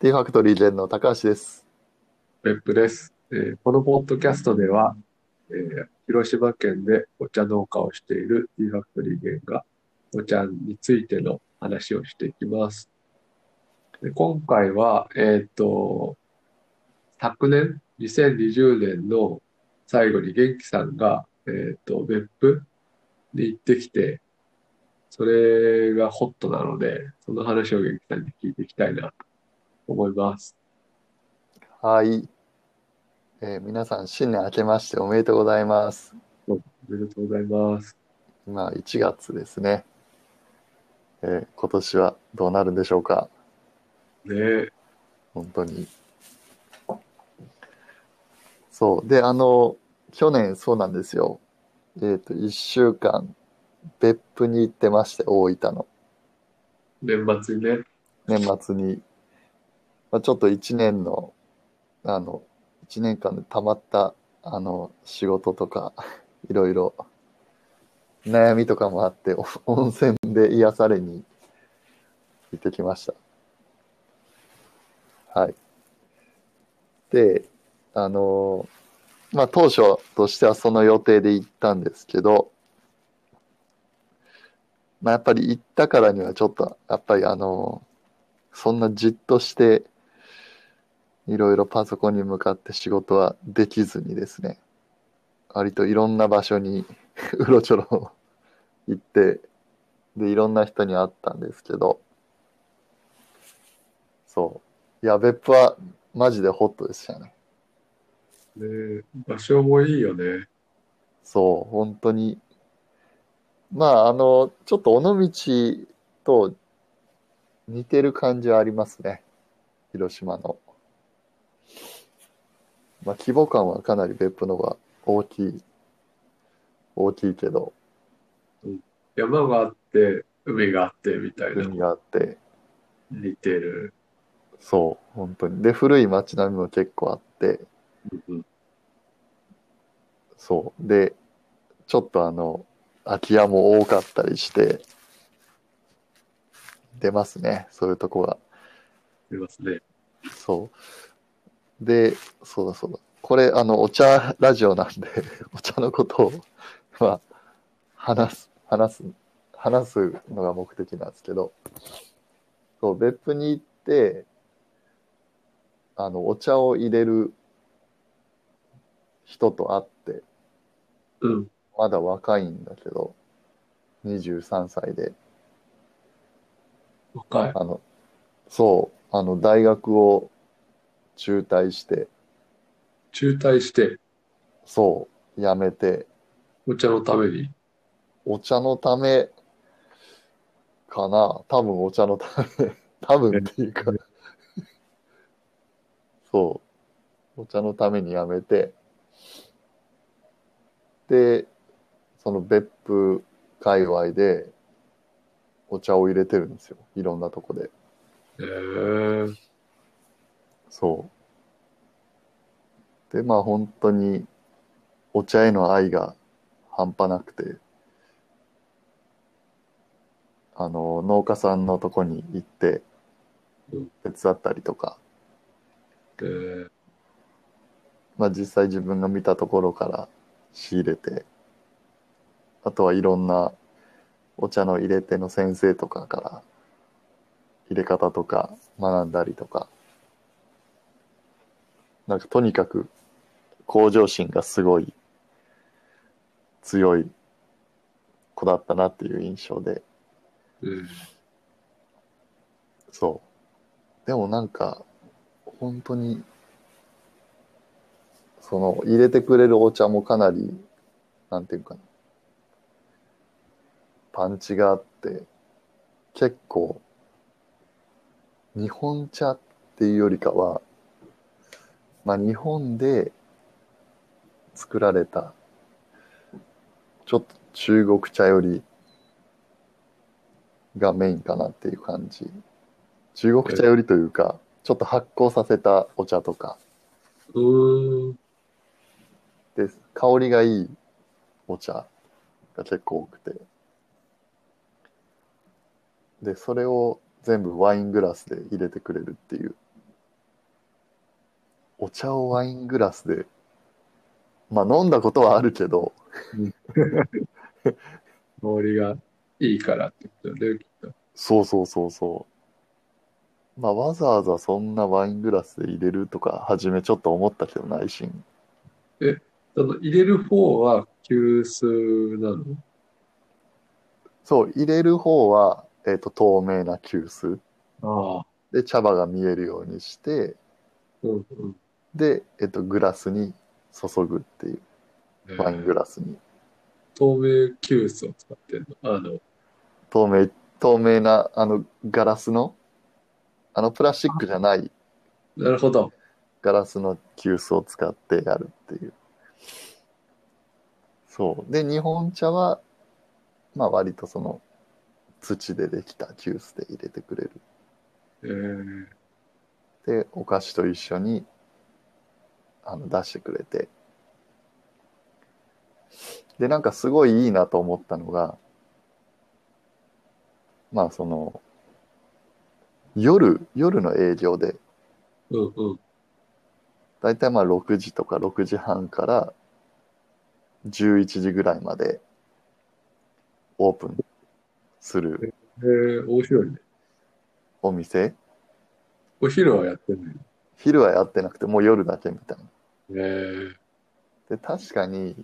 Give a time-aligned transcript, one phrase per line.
[0.00, 1.66] TEA FACTORY GEN の高橋です。
[2.44, 4.96] 別府です、えーこのポッドキャストでは、
[5.50, 9.64] えー広島県でお茶農家をしている TEA FACTORY GEN が
[10.14, 12.88] お茶についての話をしていきます。
[14.00, 16.16] で今回は、えっと、
[17.20, 19.42] 昨年、2020年の
[19.88, 22.62] 最後に玄機さんが、えっと、別府
[23.34, 24.20] に行ってきて、
[25.10, 29.27] それがホットなので、その話を元気さんに聞いていきたいなと
[29.88, 30.56] 思います。
[31.80, 32.28] はい。
[33.40, 36.14] えー皆さん、新年明けましておめでとうございます。
[36.48, 36.54] お
[36.88, 37.96] めでとうございます。
[38.46, 39.84] 今、1月ですね。
[41.22, 43.28] えー今年はどうなるんでしょうか？
[44.24, 44.68] ね
[45.34, 45.86] 本当に。
[48.70, 49.08] そう。
[49.08, 49.76] で、あの、
[50.12, 51.40] 去年そうなんですよ。
[52.00, 53.34] えっ、と、1週間、
[54.00, 55.86] 別府に行ってまして、大分の。
[57.02, 57.84] 年末にね、
[58.28, 59.02] 年末に、
[60.10, 61.32] まあ、ちょっと1年の、
[62.04, 62.42] あの、
[62.84, 65.92] 1年間でたまった、あの、仕事とか、
[66.48, 66.94] いろいろ、
[68.24, 69.34] 悩みとかもあって、
[69.66, 71.24] 温泉で癒されに
[72.52, 73.14] 行ってきました。
[75.40, 75.54] はい。
[77.10, 77.44] で、
[77.94, 78.66] あの、
[79.32, 79.82] まあ、当初
[80.14, 82.50] としてはその予定で行ったんですけど、
[85.02, 87.82] まあ、やっぱり行ったからにはちょっと、やっぱりあの、
[88.52, 89.84] そんなじっとして、
[91.28, 94.58] いろいろパソコンに向かって仕事はできずにですね、
[95.50, 96.86] 割といろんな場所に
[97.38, 98.12] うろちょろ
[98.86, 99.40] 行って、
[100.16, 102.00] で、いろんな人に会ったんですけど、
[104.26, 104.62] そ
[105.02, 105.06] う。
[105.06, 105.76] いや、別府は
[106.14, 107.34] マジでホットでしたね。
[108.56, 110.48] ね場所もいいよね。
[111.22, 112.38] そう、本当に。
[113.70, 115.30] まあ、あの、ちょっと尾道
[116.24, 116.54] と
[117.68, 119.22] 似てる感じはありますね。
[119.92, 120.58] 広島の。
[123.08, 125.62] まあ、規模感はかなり別府の方が大きい。
[126.94, 127.72] 大きいけど、
[129.16, 132.36] 山があって、海があってみたいな、海があって、
[133.10, 133.94] 似てる。
[134.60, 135.62] そう、本当に。
[135.62, 137.60] で、古い街並みも結構あって、
[138.28, 138.44] うん
[140.36, 140.86] そう。
[140.86, 141.14] で、
[141.86, 142.66] ちょっとあの、
[143.04, 144.82] 空き家も多かったりして、
[147.00, 147.68] 出ますね。
[147.70, 148.36] そういうとこが。
[149.32, 149.80] いますね。
[150.36, 150.76] そう。
[151.80, 152.98] で、そうだそうだ。
[153.22, 155.08] これ、あの、お茶ラジオなんで、
[155.54, 156.32] お茶のことを、
[156.98, 157.20] まあ、
[157.94, 159.04] 話す、話す、
[159.54, 161.52] 話すのが目的なんですけど、
[162.80, 164.24] そう、別府に行って、
[165.96, 167.32] あの、お茶を入れる
[169.24, 170.22] 人と会って、
[171.20, 171.50] うん。
[171.76, 173.14] まだ若いんだけど、
[174.04, 175.12] 23歳で、
[177.14, 177.52] 若い。
[177.54, 177.80] あの、
[178.48, 180.30] そう、あの、大学を
[181.18, 182.08] 中退して、
[183.10, 183.98] 中退して、
[184.64, 186.06] そう、辞めて、
[186.66, 187.50] お茶のために？
[188.24, 189.28] お茶のため
[190.88, 191.42] かな。
[191.48, 192.26] 多分お茶のた
[192.58, 193.90] め、 多分っていうか、
[196.30, 196.60] そ
[197.36, 198.72] う、お茶のために辞めて、
[201.08, 201.48] で、
[202.18, 203.24] その別府
[203.58, 204.52] 界隈で
[205.68, 206.76] お茶を入れてるんですよ。
[206.94, 207.70] いろんなとこで。
[208.38, 209.34] えー、
[210.70, 211.08] そ
[213.10, 213.16] う。
[213.16, 214.26] で、まあ本当に
[215.12, 216.14] お茶への愛が
[216.70, 217.56] 半端なくて、
[220.54, 222.82] あの、農家さんのとこに行って
[223.72, 224.98] うん手伝ったりとか、
[226.20, 226.70] えー、
[228.16, 230.08] まあ実際自分が見たところから
[230.52, 231.24] 仕入れて、
[232.64, 233.52] あとはいろんな
[234.36, 236.42] お茶の入れ手の先生とかから
[237.68, 238.50] 入れ方とか
[238.80, 239.68] 学んだりとか、
[242.08, 242.88] なんかとにかく
[243.66, 244.92] 向上心がすごい
[246.62, 247.08] 強い
[248.34, 249.82] 子だったなっていう印象で、
[250.62, 250.88] うん。
[252.90, 253.20] そ
[254.04, 254.06] う。
[254.06, 254.82] でもなんか、
[255.60, 256.22] 本当に、
[258.40, 260.58] その、入れてくれるお茶もかなり、
[261.30, 261.80] なんていうかな、
[264.12, 265.24] パンチがあって、
[266.14, 266.80] 結構、
[268.54, 269.38] 日本茶っ
[269.76, 270.62] ていうよりかは、
[272.04, 273.12] まあ日本で
[274.54, 275.32] 作られた、
[277.06, 278.62] ちょっと中国茶より
[280.76, 282.30] がメインかなっていう感じ。
[283.14, 286.58] 中国茶よりというか、ちょっと発酵させたお茶とか、
[287.34, 288.18] うーん。
[289.56, 290.70] で、香りがいい
[291.46, 291.86] お茶
[292.56, 293.40] が結構多くて。
[296.22, 299.54] で、それを全部ワイングラスで入れてくれるっていう
[301.78, 303.26] お茶をワイングラスで、
[304.50, 305.92] まあ飲んだことはあるけど、
[307.64, 307.72] 香
[308.62, 308.96] りが
[309.38, 310.92] いいからってことだね、きっと。
[311.14, 312.26] そうそうそうそ
[313.56, 313.60] う。
[313.60, 318.24] まあわざわざそんなワイングラスで入れるとか、初めちょっと思ったけど、内心。
[319.54, 322.44] その入れる方は急須なの？
[324.24, 327.38] そう、入れる方は、えっと、透明な急須。
[327.82, 328.26] ああ。
[328.52, 330.36] で、茶葉が見えるようにして、
[331.02, 331.56] うんうん。
[331.94, 333.34] で、えっと、グラスに
[333.72, 336.16] 注ぐっていう、ワイングラスに。
[336.94, 338.96] 透明急須を使ってるの？
[338.96, 339.20] あの、
[339.90, 340.28] 透明、
[340.60, 342.54] 透明な、あの、ガラスの、
[343.54, 344.70] あの、プラスチックじゃない
[345.36, 345.92] なるほど。
[346.42, 348.92] ガラスの急須を使ってやるっていう。
[351.06, 351.52] そう。
[351.52, 352.60] で、日本茶は、
[353.54, 354.40] まあ割とその、
[355.20, 357.30] 土でできた急須で入れてくれる。
[358.22, 358.86] えー、
[359.86, 361.24] で、お菓子と一緒に、
[362.70, 363.68] あの、出してくれて。
[366.38, 368.36] で、なんかすごいいいなと思ったのが、
[370.70, 371.40] まあその、
[372.94, 374.56] 夜、夜の営業で、
[375.30, 375.80] うんうん。
[377.00, 379.32] だいたいまあ6時とか6時半から
[380.68, 382.00] 11時ぐらいまで
[383.56, 383.96] オープン
[384.80, 386.58] するえー、面白いね。
[387.62, 388.14] お店
[389.20, 390.14] お昼はやってない
[390.56, 392.44] 昼はやってなくてもう夜だけみたいな。
[392.90, 393.54] えー、
[394.30, 395.14] で確かに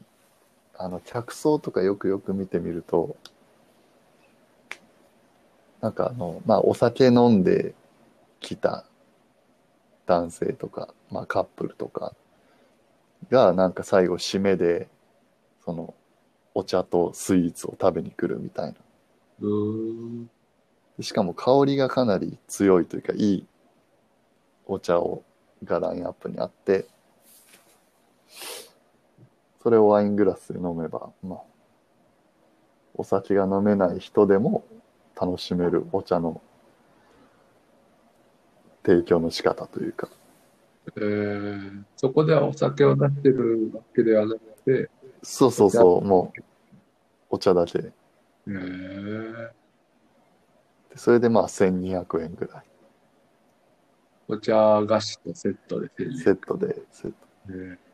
[0.77, 3.17] あの客層とかよくよく見てみると
[5.81, 7.75] なんかあのまあお酒飲んで
[8.41, 8.85] きた
[10.07, 12.15] 男性とか、まあ、カップルとか
[13.31, 14.89] がなんか最後締めで
[15.65, 15.95] その
[16.55, 18.75] お茶とスイーツを食べに来るみたいな。
[21.01, 23.47] しかも香りがかなり強いというかいい
[24.67, 25.25] お茶を
[25.65, 26.87] がラインアップにあって
[29.65, 31.39] それをワイングラスで飲めばまあ
[32.93, 34.63] お酒が飲めない人でも
[35.19, 36.43] 楽しめるお茶の
[38.85, 40.11] 提供の仕方というか。
[40.97, 44.91] えー、そこではお酒を出してるわけではなくて、
[45.23, 46.43] そうそうそうもう
[47.31, 47.79] お茶だけ。
[47.81, 47.93] で
[48.47, 49.51] えー、
[50.95, 52.65] それでまあ1200円ぐらい。
[54.29, 57.17] お茶菓子とセットで1000円セットでセット。
[57.49, 57.94] えー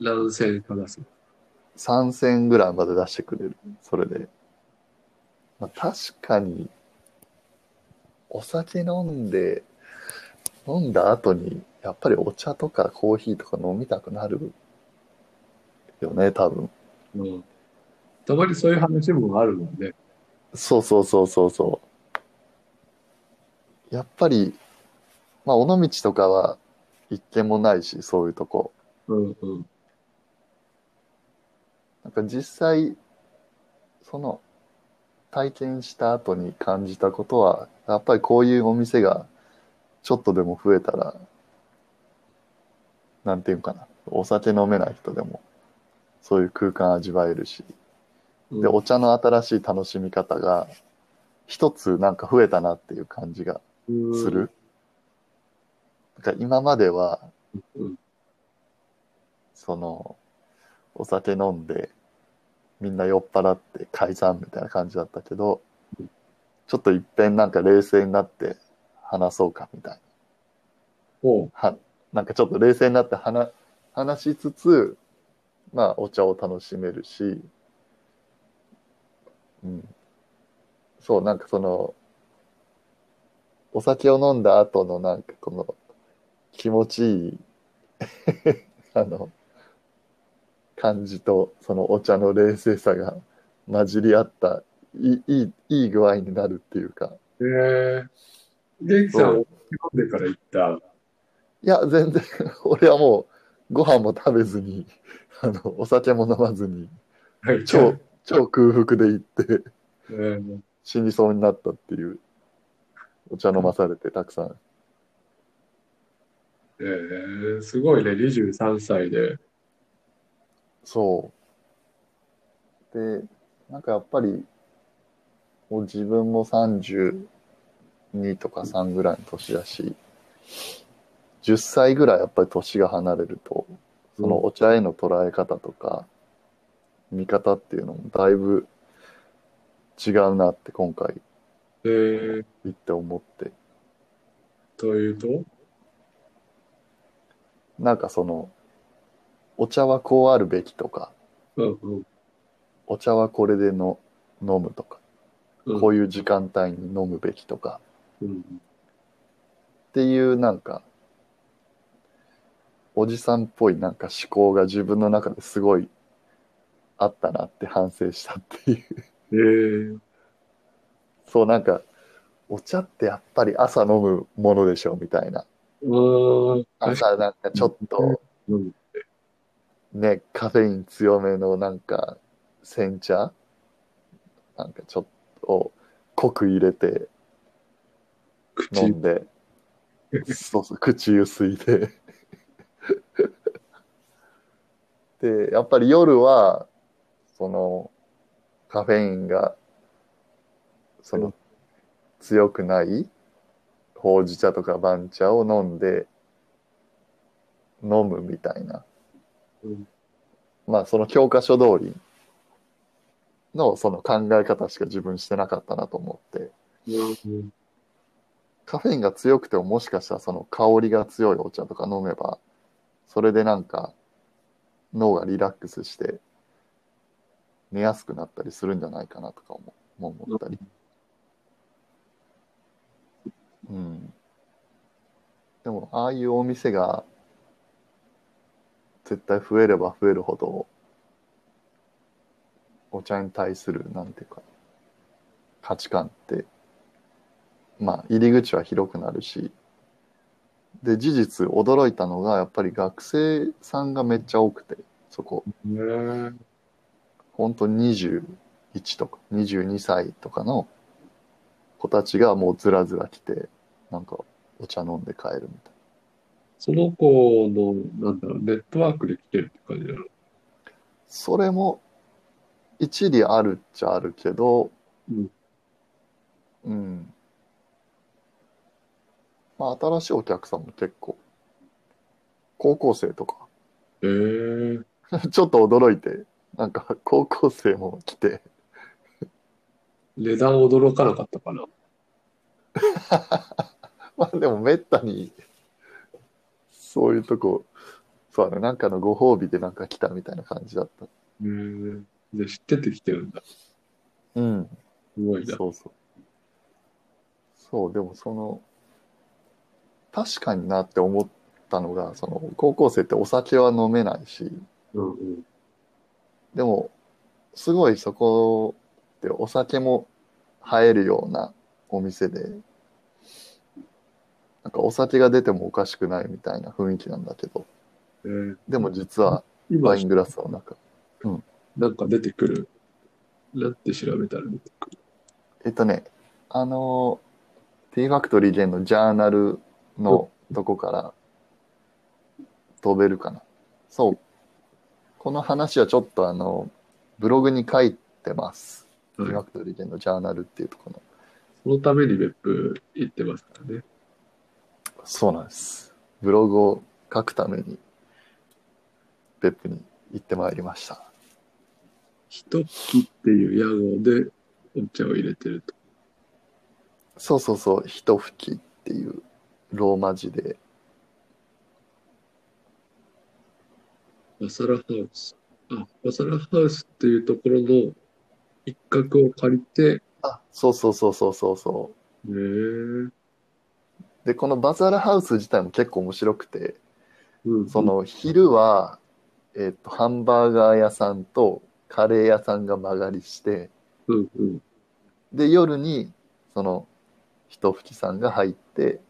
[0.00, 1.00] 何千か出す。
[1.76, 3.56] 3000円ぐらいまで出してくれる。
[3.82, 4.28] それで。
[5.60, 6.68] まあ、確かに、
[8.30, 9.62] お酒飲んで、
[10.66, 14.52] 飲んだ後に、やっぱりお茶とかコーヒーとか飲みたくなる
[16.00, 16.70] よね、多分。
[17.16, 17.44] うん。
[18.26, 19.94] たまにそういう話もあるもんね。
[20.54, 21.80] そうそうそうそうそ
[23.90, 23.94] う。
[23.94, 24.54] やっぱり、
[25.44, 26.58] まあ、尾道とかは
[27.10, 28.72] 一軒もないし、そういうとこ。
[29.06, 29.66] うんうん。
[32.08, 32.96] なんか実際、
[34.02, 34.40] その
[35.30, 39.26] 体験した後に感じたことは、やっぱりこういうお店が
[40.02, 41.14] ちょっとでも増えたら、
[43.24, 45.42] なんていうかな、お酒飲めない人でも
[46.22, 47.62] そういう空間味わえるし、
[48.50, 48.60] うん。
[48.62, 50.66] で、お茶の新しい楽しみ方が
[51.46, 54.14] 一つなんか増えたなっていう感じがうん。
[54.14, 54.50] する。
[56.16, 57.20] なんか今までは、
[57.76, 57.98] うん。
[59.54, 60.16] その、
[60.94, 61.90] お酒飲んで、
[62.80, 65.60] みんな酔っ払って解散みたいな感じだったけど、
[66.68, 68.56] ちょっといっぺんなんか冷静になって
[69.02, 70.00] 話そうかみたいな。
[71.22, 71.76] おうは
[72.12, 73.50] なんかちょっと冷静になって話
[73.92, 74.96] 話しつつ、
[75.72, 77.40] まあお茶を楽しめるし、
[79.64, 79.88] うん。
[81.00, 81.94] そう、なんかその、
[83.72, 85.74] お酒を飲んだ後のなんかこの
[86.52, 87.38] 気持ちいい
[88.94, 89.30] あの、
[90.80, 93.16] 感じとそのお茶の冷静さが
[93.70, 94.62] 混じり合った
[94.98, 98.08] いいいいいい具合になるっていうか、えー、
[98.80, 99.44] 元気さん、ん
[99.92, 100.80] でから行った？
[101.62, 102.22] いや、全然、
[102.64, 103.26] 俺はも
[103.70, 104.86] う、ご飯も食べずに、
[105.42, 106.88] あの、お酒も飲まずに、
[107.42, 109.62] はい超、超空腹で行って、
[110.10, 112.18] えー死にそうになったっていう、
[113.28, 114.58] お茶飲まされてたくさん。
[116.80, 119.36] えー、すごいね、23歳で。
[120.90, 121.30] そ
[122.94, 122.98] う。
[123.20, 123.22] で、
[123.68, 124.42] なんかやっぱり、
[125.68, 127.26] もう自分も32
[128.38, 129.94] とか3ぐらいの年だし、
[131.42, 133.66] 10歳ぐらいやっぱり年が離れると、
[134.16, 136.06] そのお茶への捉え方とか、
[137.12, 138.66] 見方っていうのもだいぶ
[140.02, 141.20] 違うなって今回
[141.84, 143.52] えー、行って思って。
[144.78, 145.44] というと？
[147.78, 148.48] なんかその、
[149.58, 151.12] お茶はこうあるべきとか、
[151.56, 152.02] うんうん
[152.90, 153.98] お茶はこれでの
[154.40, 154.98] 飲むとか、
[155.66, 155.80] うん。
[155.80, 157.80] こういう時間帯に飲むべきとか、
[158.22, 158.38] うん。
[158.38, 160.82] っていうなんか、
[162.94, 165.90] おじさんっぽいなんか思考が自分の中ですごい
[166.96, 169.04] あったなって反省したっていう。
[169.32, 169.98] えー、
[171.26, 171.82] そうなんか、
[172.48, 175.44] お茶ってやっぱり朝飲むものでしょみたいな。
[176.78, 178.72] 朝なんかちょっとうん。
[179.92, 182.18] ね、カフェイン強めのなんか
[182.62, 183.32] 煎茶？
[184.56, 185.06] なんかちょっ
[185.40, 185.72] と
[186.14, 187.08] 濃く入れて
[188.54, 189.24] 口飲んで、
[190.34, 191.90] そうそう、口ゆすいで。
[195.20, 196.66] で、やっぱり夜は、
[197.36, 197.90] その、
[198.68, 199.56] カフェインが、
[201.02, 201.32] その、
[202.20, 203.08] 強くない
[203.94, 206.06] ほうじ茶とか番茶を飲んで、
[207.82, 208.84] 飲むみたいな。
[210.66, 211.94] まあ、その教科書通り
[213.54, 216.50] のその考え方しか自分してなかったなと思って。
[218.64, 222.38] カフェインが強くてももしかしたらその香りが強いお茶とか飲めば
[223.06, 223.94] それでなんか
[224.92, 226.20] 脳がリラックスして
[227.72, 230.58] 寝やすくなったりするんじゃないかなとかもも思ったり、
[233.70, 234.12] うん、
[235.64, 237.04] でもああいうお店が
[239.08, 240.66] 絶対増えれば増えるほど
[242.90, 244.42] お茶に対するなんていうか
[245.62, 246.44] 価値観って
[247.80, 249.52] まあ、入り口は広くなるし、
[250.82, 254.76] で、事実驚いたのが、やっぱり学生さんがめっちゃ多くて、
[255.10, 255.44] そこ、
[257.32, 260.66] 本当に21とか22歳とかの
[261.78, 263.48] 子たちがもうずらずら来て、
[263.90, 264.18] なんか
[264.58, 265.72] お茶飲んで帰るみたい
[266.58, 270.04] その子の、なんだろう、ネットワークで来てるって感じだろな。
[271.06, 271.80] それも
[272.78, 274.70] 一理あるっちゃあるけど、
[275.10, 275.30] うん。
[276.64, 277.14] うん。
[279.58, 281.16] まあ、新しいお客さんも結構、
[282.56, 283.36] 高校生とか、
[284.02, 284.84] えー、
[285.30, 286.24] ちょっと驚いて、
[286.56, 288.42] なんか高校生も来て、
[290.16, 291.66] 値段驚かなかったかな。
[294.16, 295.32] まあでもめったに、
[296.88, 297.66] そういうとこ、
[298.30, 301.04] そうだね、なんかのご褒美でなんか来たみたいな感じだった。
[301.42, 302.02] えー、
[302.32, 303.42] で、知ってて来てるんだ。
[304.36, 304.68] うん。
[305.14, 305.54] すごいな。
[305.54, 305.92] そうそう。
[307.54, 308.62] そう、でもその、
[310.12, 311.28] 確かになって思っ
[311.68, 314.50] たのが、その、高校生ってお酒は飲めないし、
[314.94, 315.44] うんうん。
[316.54, 316.90] でも、
[317.54, 318.74] すごいそこ
[319.18, 320.08] ってお酒も
[320.72, 321.52] 映えるような
[321.90, 322.50] お店で、
[324.68, 327.64] なんかお酒が出てもおかしくないみたいな雰囲気なんだけど、
[328.26, 330.76] えー、でも実は今ワイングラスの中。
[331.74, 332.68] なんか出てくる。
[333.54, 334.98] なんて調べたら出てくる？
[335.64, 336.04] えっとね、
[336.50, 337.18] あの、
[337.94, 339.58] ティーファクトリーでのジャーナル
[339.98, 341.14] のとこから
[342.82, 343.40] 飛べるかな。
[343.88, 344.18] そう。
[345.18, 346.68] この話はちょっとあの、
[347.18, 348.86] ブログに書いてます。
[349.16, 349.44] ティーファはい。
[349.46, 351.02] クトリーでのジャーナルっていうところの。
[351.64, 353.82] そのために別府行ってますからね。
[355.04, 355.94] そうなんです。
[356.22, 357.78] ブログを書くために、
[359.40, 361.04] 別府に行ってまいりました。
[362.28, 364.30] ひときっていう屋号で
[364.76, 365.74] お茶を入れてると。
[367.16, 369.22] そうそうそう、ひと吹きっていう
[369.72, 370.58] ローマ字で、
[374.40, 375.36] マサラハウス。
[375.70, 377.92] あ、マサラハウスっていうところの
[378.64, 381.90] 一角を借りて、あ、そうそうそうそうそうそ
[382.24, 382.30] う。
[382.30, 383.17] ねえ。
[384.28, 386.76] で、このバザーラハウス自体も結構面白くて、
[387.46, 387.68] うん。
[387.70, 388.98] その昼は、
[389.56, 393.70] えっと、ハンバーガー屋さんとカレー屋さんが間借りして、
[394.06, 394.62] うんうん。
[395.32, 396.12] で、夜に、
[396.52, 396.86] その、
[397.48, 399.00] ひと吹きさんが入って、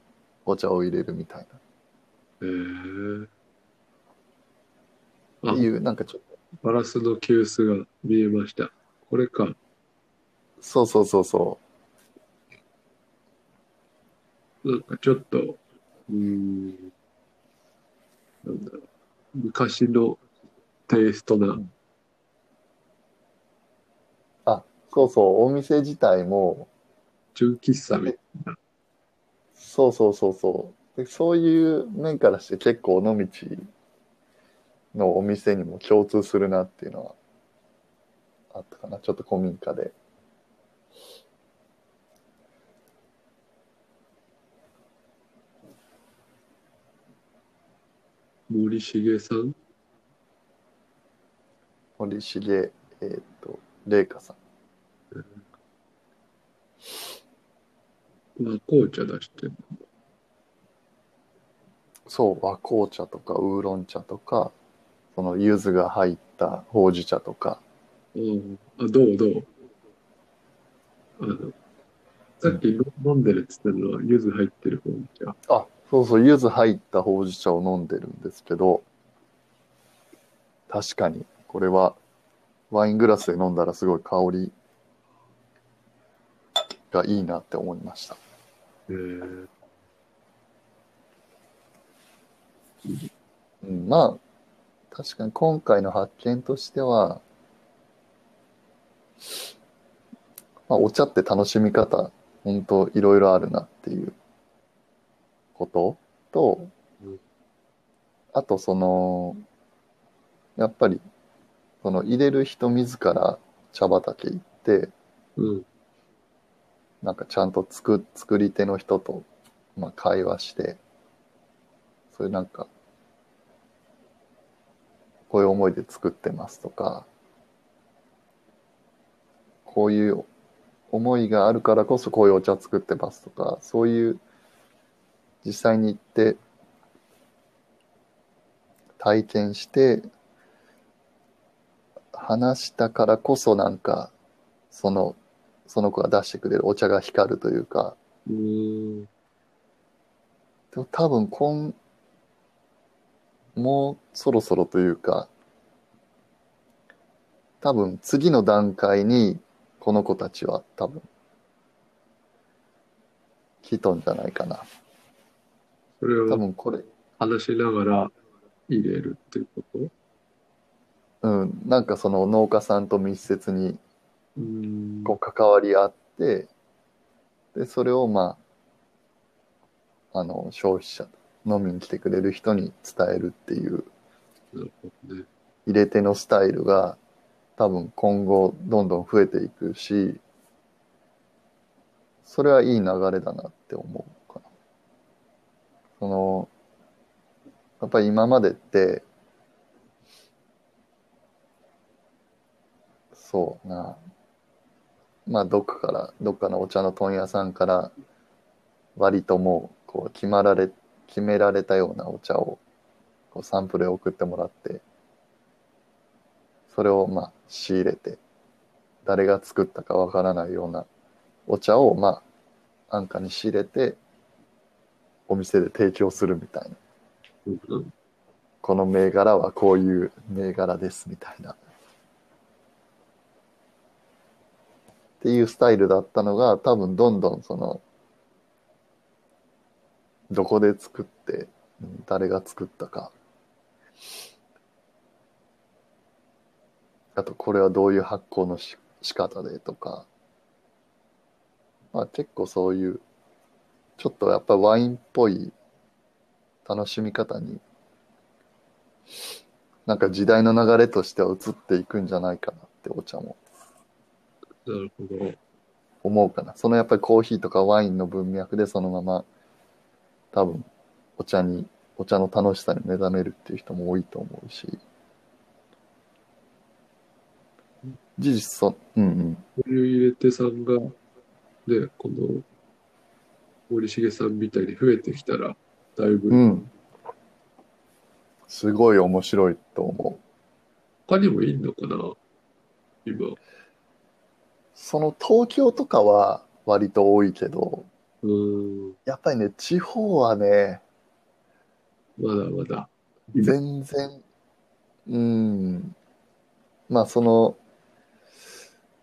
[0.44, 1.44] お茶を入れるみたいへ
[2.44, 2.48] え。
[5.50, 8.70] っていう、なんかちょっと、ガラスの急須が見えました。
[9.10, 9.48] これか。
[10.60, 11.58] そうそうそうそ
[14.68, 16.92] なんかちょっと、うーん、
[18.44, 18.82] なんだろう。
[19.34, 20.18] 昔の
[20.88, 21.46] テイストな。
[21.48, 21.66] う。
[24.44, 26.68] あ、そうそう、お店自体も、
[27.34, 28.56] 純喫茶みたいな。
[29.54, 30.96] そうそうそうそう。
[30.96, 33.14] でそういう面からして結構尾道
[34.94, 37.14] のお店にも共通するなっていうのは
[38.54, 38.98] あったかな。
[38.98, 39.92] ちょっと古民家で。
[48.58, 49.54] 森重さん？
[51.96, 54.36] 森重、えっ、と、玲香さん。
[58.40, 59.52] 和紅茶出してる。
[62.08, 64.50] そう、和紅茶とかウーロン茶とか、
[65.14, 67.60] その柚子が入ったほうじ茶とか、
[68.16, 68.58] うん。
[68.80, 69.16] あ、どう？
[69.16, 69.44] どう？
[71.20, 71.52] あの、
[72.40, 75.36] さっきの飲んでるって言ったのは、柚子入ってる方じゃ。
[75.48, 78.82] あ、そうそう、柚子入ったほうじ茶を飲んでるんですけど、
[80.68, 81.94] 確かに、これは、
[82.70, 84.52] ワイングラスで飲んだらすごい香り
[86.90, 88.16] がいいなって思いました。
[88.90, 89.48] えー、
[93.64, 97.20] うん、まあ、確かに今回の発見としては、
[100.68, 102.10] まあ、お茶って楽しみ方、
[102.44, 104.12] 本当いろいろあるなっていう
[105.58, 105.98] こと
[106.30, 106.68] と
[107.02, 107.20] うん、
[108.32, 109.36] あとその、
[110.56, 111.00] やっぱり、
[111.82, 113.38] その入れる人自ら
[113.72, 114.88] 茶畑行って、
[115.36, 115.66] うん。
[117.02, 119.22] なんかちゃんと作作り手の人と、
[119.76, 120.76] まあ、会話して、
[122.16, 122.66] そういうなんか、
[125.28, 127.06] こういう思いで作ってますとか、
[129.64, 130.24] こういう
[130.90, 134.18] 思いがあるからこそこういうお茶作ってますとか、そういう
[135.48, 136.36] 実際に行って
[138.98, 140.02] 体験して
[142.12, 144.10] 話したからこそなんか
[144.70, 145.16] その
[145.66, 147.96] その子が出してくれるお茶が光るというか、
[148.28, 149.02] うーん。
[149.04, 149.08] で
[150.76, 151.74] も多分今、
[153.54, 155.28] もうそろそろというか、
[157.60, 159.38] 多分次の段階に
[159.80, 161.02] この子たちは多分
[163.62, 164.62] 来とんじゃないかな。
[166.00, 166.84] 多それを分これ、
[167.18, 168.10] 話しながら
[168.68, 169.90] 入れるっていうこと？
[171.22, 173.78] うん、なんかその農家さんと密接に
[174.36, 175.04] うーん。
[175.04, 176.48] こう関わり合って、
[177.56, 178.36] で、それをま
[180.12, 181.08] あ、あの、消費者、
[181.44, 183.84] 飲みに来てくれる人に伝えるっていう
[184.52, 185.24] なるほどね。
[185.66, 186.96] 入れ手のスタイルが
[187.56, 190.20] 多分今後どんどん増えていくし、
[192.24, 194.17] それはいい流れだなって思う。
[195.98, 196.48] その、
[197.80, 199.02] やっぱり今までって、
[203.12, 203.96] そうな、
[205.26, 207.92] まあどっかから、どっかのお茶の問屋さんから
[208.96, 210.70] 割ともうこう決まられ、
[211.06, 212.58] 決められたようなお茶を
[213.30, 214.80] こうサンプルで送ってもらって、
[216.74, 218.18] それをまあ仕入れて、
[219.04, 220.86] 誰が作ったかわからないような
[221.46, 222.22] お茶をま
[222.90, 223.96] あ安価に仕入れて、
[225.28, 226.76] お店で提供するみたいな。
[227.68, 227.92] うん。
[228.60, 231.52] この銘柄はこういう銘柄ですみたいな。
[231.52, 231.56] っ
[235.20, 237.80] ていうスタイルだったのが多分どんどんその
[240.30, 241.48] どこで作って
[242.06, 243.10] 誰が作ったか
[247.14, 250.06] あとこれはどういう発酵のし仕方でとか
[251.92, 253.00] まあ結構そういう
[253.98, 255.52] ちょっとやっぱりワインっぽい
[256.66, 257.60] 楽しみ方に
[259.84, 263.36] なんか時代の流れとしては移っていくんじゃないかなってお茶も
[264.66, 265.32] なるほど。
[266.02, 266.54] 思うかな。
[266.56, 269.24] そのやっぱりコーヒーとかワインの文脈でそのまま
[270.32, 270.64] 多分
[271.16, 274.78] お茶に、お茶の楽しさに目覚めるっていう人も多いと思うし。
[278.18, 279.34] 事実そ、うんうん。
[279.34, 280.90] こういう入れ手さんが、ね、
[281.96, 282.42] この
[283.70, 285.56] 森重さんみたいに増えてきたら、
[285.96, 286.70] だいぶ、うん。
[288.46, 290.18] すごい面白いと思う。
[291.06, 292.12] 他にもいいのかな？
[293.04, 293.34] 今。
[294.74, 297.84] その東京とかは割と多いけど、
[298.22, 300.80] うーん、やっぱりね、地方はね、
[302.16, 302.88] まだまだ。
[303.34, 304.22] 全然、
[305.08, 305.96] うん、
[306.88, 307.56] まあその、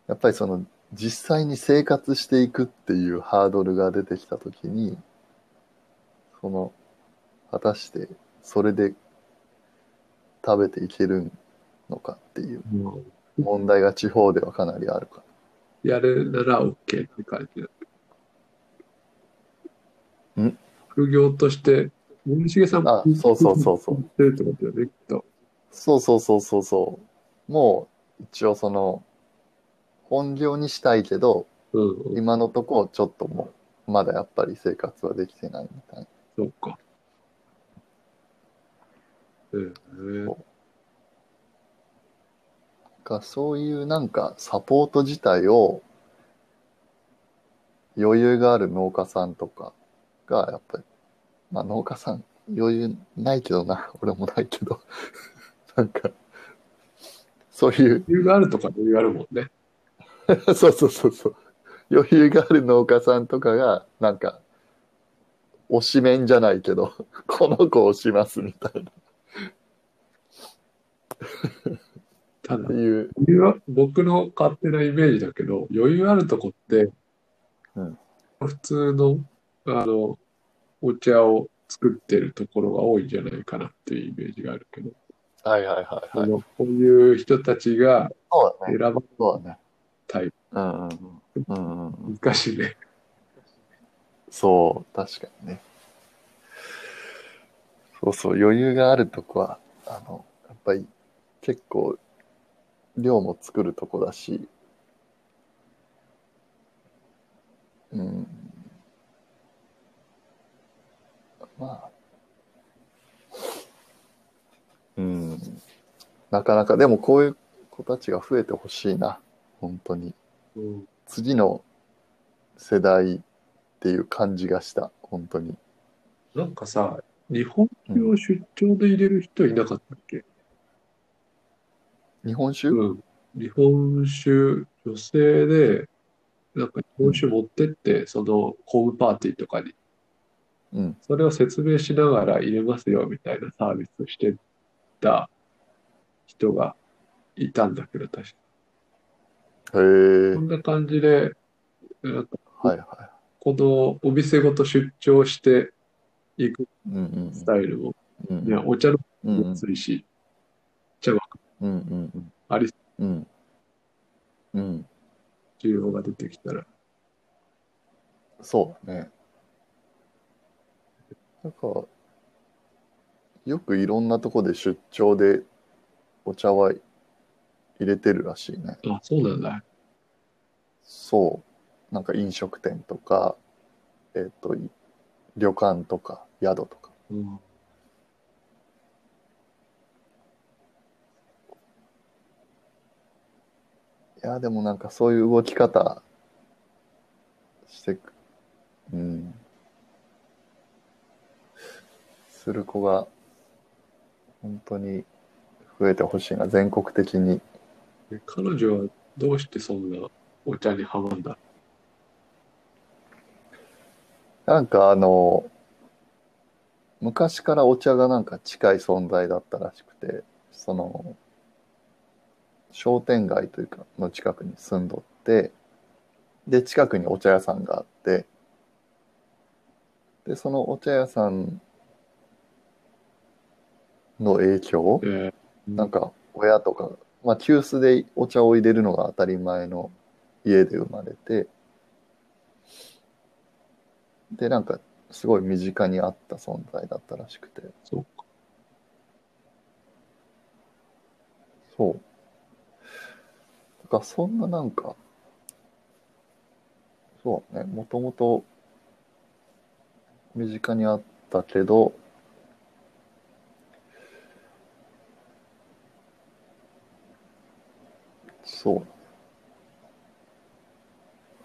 [0.08, 0.66] やっぱりその
[0.96, 4.98] 実際に生活していくっていうハードルが出てきたときに、
[6.42, 6.72] その、
[7.52, 8.10] 果たして
[8.42, 8.94] それで
[10.46, 11.32] 食べていける
[11.90, 12.64] のかっていう
[13.40, 15.24] 問題が地方ではかなりあるか
[15.84, 17.60] やるなら OK って書いてあ
[20.38, 20.44] る。
[20.44, 20.58] ん？
[20.90, 21.92] 副業として、
[22.26, 25.26] 森重さんあそうそうそうそうしてるってことだよね、きっと。
[25.72, 27.00] そうそうそうそうそ
[27.48, 27.52] う。
[27.52, 27.88] も
[28.20, 29.04] う一応その、
[30.10, 33.54] 本業にしたいけど、うん、うん、今のところちょっとも
[33.88, 36.08] う、まだやっぱり生活はできてないみたいな。
[36.36, 36.78] そうか。
[39.52, 40.36] うん
[43.06, 45.82] がそういうなんかサポート自体を
[47.98, 49.74] 余裕がある農家さんとか
[50.28, 50.84] がやっぱり
[51.52, 52.24] まあ農家さん
[52.58, 54.82] 余裕ないけどな 俺もないけど
[55.76, 56.10] なんか
[57.52, 59.50] そういう余裕があるとか余裕あるもんね。
[60.56, 61.36] そうそうそうそう。
[61.92, 64.40] 余裕がある農家さんとかがなんか
[65.70, 66.94] 推しメンじゃないけど
[67.28, 68.92] この子推しますみたいな。
[72.44, 72.66] ただ
[73.68, 76.92] 僕の勝手なイメージだけど、余裕あるとこって、
[77.76, 77.98] うん。
[78.40, 79.20] 普通の、
[79.66, 80.20] あの、
[80.82, 84.92] お茶を作ってるところが多いんじゃないかなっていうイメージがあるけど、
[85.44, 86.10] はいはいはいはい。
[86.14, 88.12] あのこういう人たちが
[88.68, 89.58] 選ばれそうだね
[90.08, 92.76] タイプ、うんうんうんうんうん難しいね。
[94.30, 95.60] そう、確かにね。
[98.00, 100.86] そうそう、余裕があるとこは、あの、やっぱり
[101.42, 101.98] 結構
[102.98, 104.48] 量も作るとこだし、
[107.92, 108.28] うん。
[111.60, 111.90] まあ、
[114.98, 115.40] うん。
[116.32, 117.38] なかなか、でもこういう
[117.72, 119.20] 子たちが増えてほしいな、
[119.60, 120.14] 本当に。
[120.56, 121.64] うん次の
[122.58, 123.20] 世代っ
[123.80, 125.56] ていう感じがした、本当に。
[126.34, 130.26] なんかさ、日本酒を出張で入れる人いなかったっけ、
[132.26, 133.04] 日本酒、うん、
[133.36, 135.90] 日本酒、女性で、
[136.56, 139.74] なんか日本酒持ってって、そのホームパーティーとかに、
[140.74, 140.98] うん。
[141.02, 144.36] それを説明しながら入れますよみたいなサービスをして
[145.00, 145.30] た
[146.26, 146.76] 人が
[147.36, 148.45] いたんだけど、確か。
[149.76, 151.34] こんな感じで、
[152.62, 153.10] はいは
[153.40, 155.74] このお店ごと出張して
[156.38, 156.68] いくい。
[156.88, 157.96] うんうんスタイルも、
[158.30, 158.48] うん。
[158.48, 160.06] いや、お茶のうんうん安いし、
[161.02, 161.20] 茶は
[161.62, 161.76] うんう
[162.18, 163.28] んありうん。
[164.54, 164.86] うん。
[165.60, 166.66] 需要が出てきたら、
[168.42, 169.10] そうだね。
[171.44, 171.86] なんか、
[173.46, 175.44] よくいろんなとこで出張で
[176.24, 176.72] お茶は
[177.80, 178.78] 入れてるらしいね。
[178.88, 179.64] あ、そうなんだ。
[180.84, 181.42] そ
[181.92, 181.94] う。
[181.94, 183.36] なんか飲食店とか、
[184.14, 184.70] えっ、と、い
[185.38, 186.92] 旅館とか宿とか。
[187.12, 187.40] うん
[194.24, 196.02] いや、でもなんかそういう動き方
[197.68, 198.12] してく、
[198.92, 199.34] うん。
[202.30, 203.06] する子が、
[204.42, 205.04] 本当に
[205.80, 207.40] 増えてほしいな、全国的に。
[208.12, 210.08] で彼女はどうしてそんな
[210.46, 211.38] お茶にハマんだ？
[214.46, 215.50] なんかあの、
[217.02, 221.16] 昔からお茶がなんか近い存在だったらしくて、その、
[222.72, 225.52] 商店街というか、の近くに住んどって、
[226.48, 228.28] で、近くにお茶屋さんがあって、
[230.28, 231.60] で、そのお茶屋さん
[234.20, 235.02] の影響？
[235.04, 235.34] えー。
[235.68, 236.92] なんか親とか、
[237.26, 239.92] まあ急須でお茶を入れるのが当たり前の
[240.46, 241.48] 家で生まれて、
[244.32, 248.26] で、なんかすごい身近にあった存在だったらしくて、そうか。
[251.76, 252.00] そう。
[253.84, 254.96] だからそんななんか、
[257.24, 258.44] そうね、もともと
[260.36, 261.94] 身近にあったけど、
[268.66, 268.84] そう。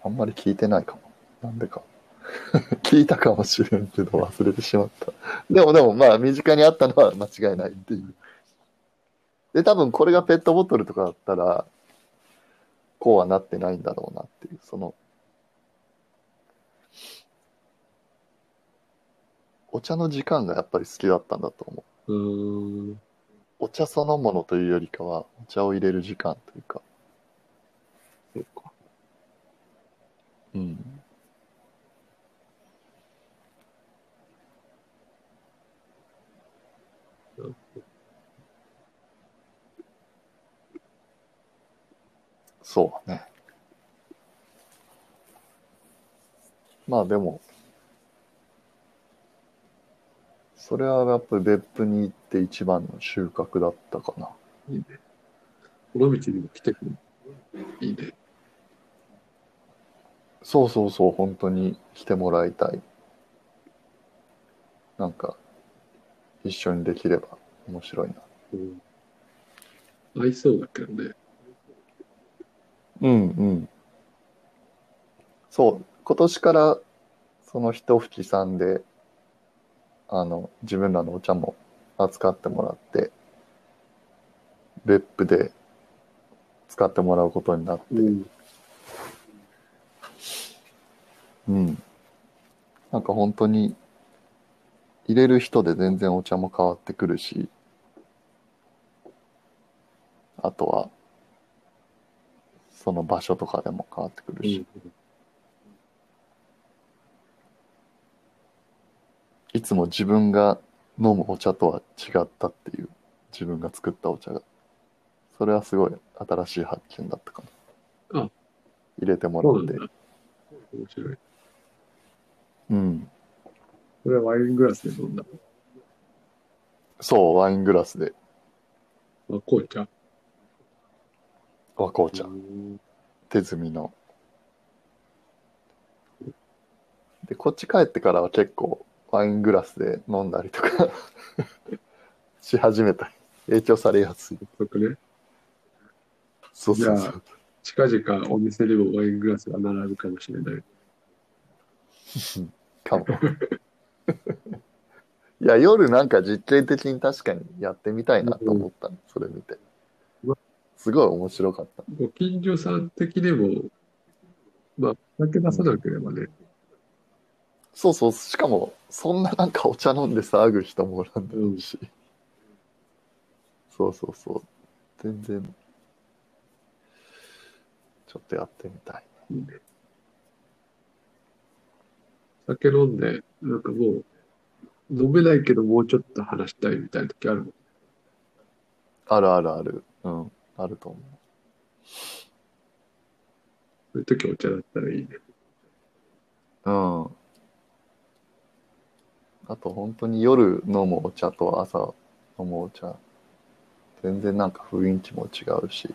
[0.03, 1.01] あんまり聞いてないかも。
[1.43, 1.83] なんでか。
[2.81, 5.13] 聞いたかもしれんけど忘れてしまった。
[5.51, 8.15] でもでもまあ身近にあったのは間違いないっていう。
[9.53, 11.65] で、多分これがペットボトルとかだったら、
[12.97, 14.95] こうはなってないんだろうなっていう、その、
[19.71, 22.91] お茶の時間がやっぱり好きだったんだと思う。
[22.93, 22.97] う。
[23.59, 26.81] お茶そのものというよりかは、お茶を入れる時間というか、
[28.33, 28.71] そうか。
[30.53, 31.01] うん。
[42.63, 43.25] そうだね。
[46.87, 47.41] まあでも、
[50.55, 54.29] それはやっぱり別府に行って一番の収穫だったかな。
[54.69, 54.85] いいね。
[55.91, 56.97] この道にも来てくる。
[57.81, 58.13] いいね。
[60.51, 62.81] そうそうそう、本当に来てもらいたい。
[64.97, 65.37] なんか、
[66.43, 67.29] 一緒にできれば
[67.69, 68.15] 面白いな。
[68.55, 68.81] うん。
[70.21, 71.11] 合いそうだけどね。
[72.99, 73.69] うんうん。
[75.49, 76.77] そう、今年から
[77.43, 78.81] その一吹さんで、
[80.09, 81.55] あの、自分らのお茶も
[81.97, 83.09] 扱ってもらって、
[84.83, 85.53] 別府で
[86.67, 88.29] 使ってもらうことになって、うん。
[91.47, 91.81] うん。
[92.91, 93.75] なんか本当に、
[95.07, 97.49] 入れる人で全然お茶も変わってくるし、
[100.37, 100.89] あとは、
[102.71, 104.65] その場所とかでも変わってくるし、
[109.53, 110.59] いつも自分が
[110.97, 112.89] 飲むお茶とは違ったっていう、
[113.31, 114.41] 自分が作ったお茶が。
[115.37, 115.95] それはすごい
[116.27, 117.43] 新しい発見だったか
[118.13, 118.21] な。
[118.21, 118.29] あ
[118.99, 119.73] 入れてもらって。
[120.73, 121.17] 面白い。
[122.71, 123.11] うん。
[124.03, 125.23] これはワイングラスで飲んだ。
[127.01, 128.13] そう、ワイングラスで
[129.29, 129.87] あ、紅茶。
[131.75, 132.79] 和紅茶う、ん
[133.29, 133.93] 手摘みの。
[137.25, 140.89] で、こっち帰ってからは結構ワイングラスで飲んだりとか
[142.41, 143.11] し始めた。
[143.47, 144.39] 影響されやすい。
[144.57, 144.69] そう
[146.53, 147.21] そうじゃそう。
[147.63, 150.63] 近々お店にもワイングラスが並ぶかもしれない。
[152.91, 153.05] かも。
[155.41, 159.57] いや、夜なんか実験的に確かにやってみたいなと思ったの、それ見て。
[160.75, 161.83] すごい面白かった。
[161.97, 163.69] ご近所さん的にも、
[164.77, 166.27] まあ、酒出さなければね、
[167.73, 171.79] そうそう、しかも、そんななんかお茶飲んで騒ぐ人もおらんだろうし。
[173.69, 174.41] そうそうそう。
[175.01, 175.55] 全然、
[178.07, 179.03] ちょっとやってみたい。
[179.31, 179.59] いいね。
[182.47, 184.05] 酒飲んで、なんかもう、
[184.91, 187.53] 飲めないけどもうちょっと話したいみたいな時あるもん。
[189.07, 189.83] あるあるある。
[190.03, 191.01] うん、あると思う。
[193.93, 195.07] そういう時お茶だったらいいね。
[196.65, 197.03] うん。
[199.47, 201.93] あと本当に夜飲むお茶と朝
[202.39, 202.95] 飲むお茶、
[204.03, 205.93] 全然なんか雰囲気も違うし、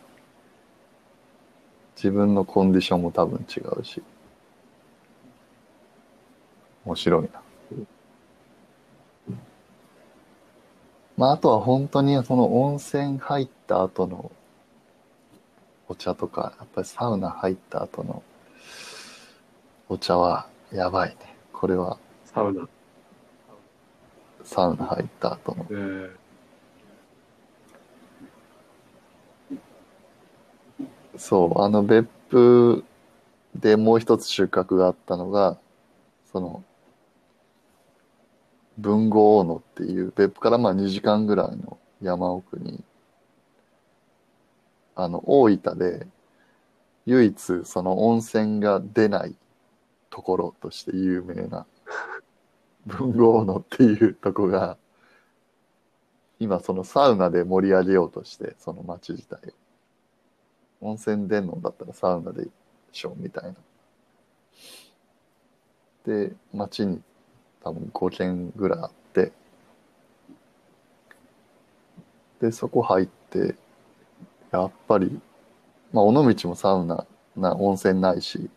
[1.97, 4.03] 自分のコンディションも多分違うし、
[6.87, 7.43] 面白いな。
[11.17, 14.31] まああとは本当にその温泉入った後の
[15.89, 18.23] お茶とか、やっぱりサウナ入った後の
[19.89, 21.17] お茶はやばいね。
[21.53, 22.69] これはサウナ。
[24.45, 26.11] サウナ入った後のえー、
[31.17, 32.85] そう、あの別府
[33.57, 35.59] でもう一つ収穫があったのが、
[36.31, 36.63] その、
[38.79, 42.83] 豊後大野っていう、別府からまあ2時間ぐらいの山奥に、
[44.95, 46.07] あの、大分で
[47.07, 49.37] 唯一その温泉が出ない
[50.11, 51.67] ところとして有名な、
[52.87, 54.77] 豊後大野っていうとこが、
[56.39, 59.53] 今そのサウナで盛り上げようとして、その町自体を。
[60.89, 62.49] 温泉出んのだったらサウナで
[62.93, 63.55] しょみたいな。
[66.05, 67.01] で、町に
[67.67, 69.33] 多分5軒ぐらいあって、
[72.41, 73.57] で、そこ入って、
[74.53, 75.21] やっぱり、
[75.93, 77.05] まあ、尾道もサウナ、
[77.37, 78.49] な、温泉ないし、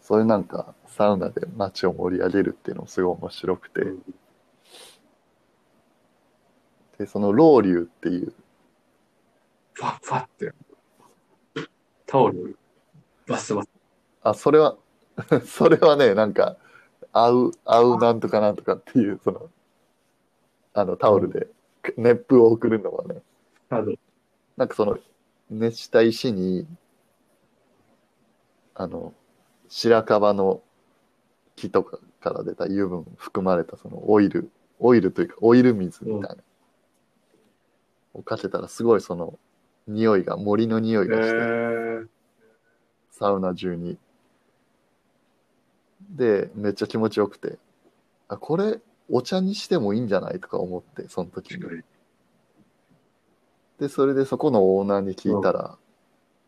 [0.00, 3.80] そういうなんか、サウナで街を盛り上げるっていうのもすごい面白くて、
[6.96, 8.32] で、そのロウリュっていう、
[9.74, 10.54] ファッファって。
[12.06, 12.56] タオル、
[13.26, 13.68] バスバス。
[14.22, 14.78] あ、それは、
[15.44, 16.56] それはね、なんか、
[17.12, 19.50] 合う、合うなんとかなんとかっていう、その、
[20.74, 21.48] あの、タオルで
[21.96, 23.22] 熱風を送るのはね、
[23.68, 23.94] あの、
[24.56, 24.98] なんかその、
[25.50, 26.66] 熱した石に、
[28.74, 29.12] あの、
[29.68, 30.62] 白樺の
[31.56, 36.42] 木とかから出た油分含まれたそのオイル、オイルというかオイル水みたいな、
[38.14, 39.38] をかけたらすごいその、
[39.86, 42.06] 匂いが、森の匂いえがして、ー、
[43.10, 43.98] サウナ中に。
[46.10, 47.58] で、めっちゃ気持ちよくて、
[48.28, 51.60] あ、これ、お茶にしてもいいんじゃないとか思って、その時に。
[53.78, 55.78] で、それでそこのオーナーに聞いたら、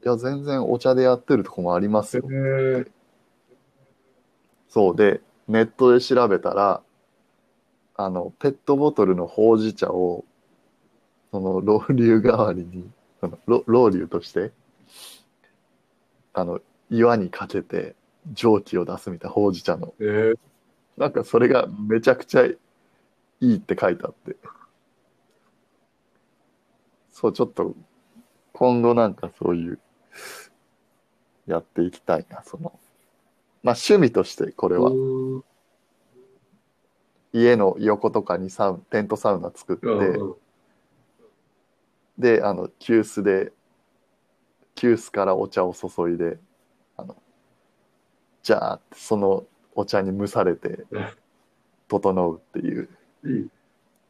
[0.04, 2.26] いや、全然お茶でやってるとこもありますえよ。
[2.28, 2.90] ー、
[4.68, 6.82] そうで、ネットで調べたら、
[7.94, 10.24] あの、ペットボトルのほうじ茶を、
[11.30, 14.52] その、ロウリュ代わりに、そのロロウリュとして、
[16.32, 17.94] あの、岩にかけて
[18.32, 19.94] 蒸気を出すみたいな、ほうじ茶の。
[19.98, 20.04] え。
[20.04, 20.38] ー、
[20.96, 22.56] なんかそれがめちゃくちゃい
[23.40, 24.36] いって書いてあって。
[27.10, 27.74] そう、ちょっと、
[28.52, 29.78] 今後なんかそういう、
[31.46, 32.78] やっていきたいな、その、
[33.62, 34.92] まあ趣味としてこれは、
[37.32, 40.34] 家の横とかにサウンテントサウナ作って、うん。
[42.18, 43.52] で、あの、急須で、
[44.74, 46.38] 急須からお茶を注いで、
[48.42, 51.06] じゃあ、そのお茶に蒸されてうん、
[51.88, 52.88] 整うっていう。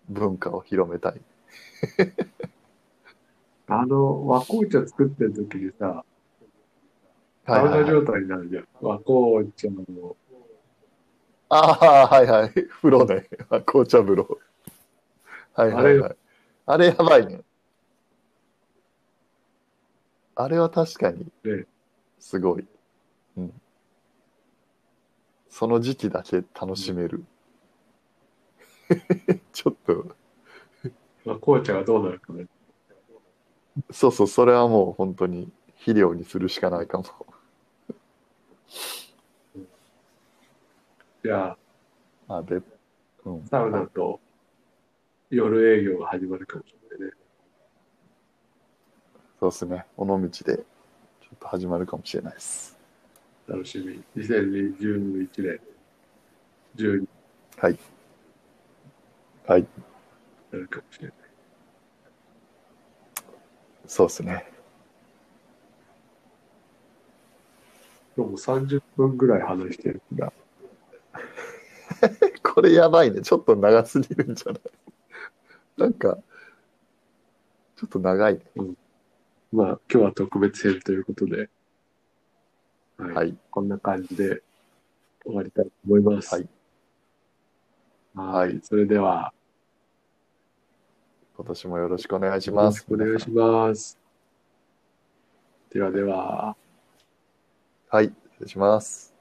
[0.08, 1.20] 文化を広めたい。
[3.68, 6.04] あの、和紅茶作ってる時にさ、はいはいはい
[7.44, 8.68] サウナ状態になるじゃん。
[8.80, 10.16] 和紅茶の、
[11.48, 12.50] ああ、はいはい。
[12.50, 13.28] 風呂ね。
[13.50, 14.38] あ紅茶風呂。
[15.54, 16.16] はいはいはい。
[16.66, 17.42] あれやばいね。
[20.34, 21.66] あれは確かにね、
[22.18, 22.66] すごい。
[23.36, 23.61] うん。
[25.52, 27.26] その時期だけ楽しめる。
[29.52, 30.16] ちょっと、
[31.26, 32.46] 和紅茶がどうなるかね。
[33.90, 37.04] そうそう、それはもう本当に肥料にするしかないかも。
[41.22, 41.48] じゃ
[42.28, 42.62] あ、あ、で、
[43.26, 43.46] うん。
[43.46, 44.20] サウナと
[45.28, 47.14] 夜営業が始まるかもしれないね。
[49.38, 49.84] そうですね。
[49.98, 50.64] 尾道でちょっ
[51.38, 52.81] と始まるかもしれないです。
[53.46, 54.02] 楽しみ。
[54.22, 55.60] 2021年
[56.76, 57.06] 12
[57.58, 57.78] はい。
[59.46, 59.66] はい。
[60.52, 61.16] なるかもしれない。
[63.86, 64.46] そうですね。
[68.16, 70.02] 今日も30分ぐらい話してる。
[72.42, 73.20] これやばいね。
[73.22, 74.62] ちょっと長すぎるんじゃない？
[75.78, 76.18] なんか、
[77.76, 78.40] ちょっと長いね。
[79.52, 81.48] まあ、今日は特別編ということで、
[83.02, 83.14] はい。
[83.14, 83.36] はい。
[83.50, 84.42] こんな感じで
[85.24, 86.34] 終わりたいと思います。
[86.34, 86.48] はい。
[88.14, 88.60] はい。
[88.62, 89.32] それでは、
[91.36, 92.86] 今年もよろしくお願いしよろします。
[92.86, 93.98] くお願いします。
[95.70, 96.56] ではでは。
[97.88, 98.06] はい。
[98.06, 99.11] 失礼します。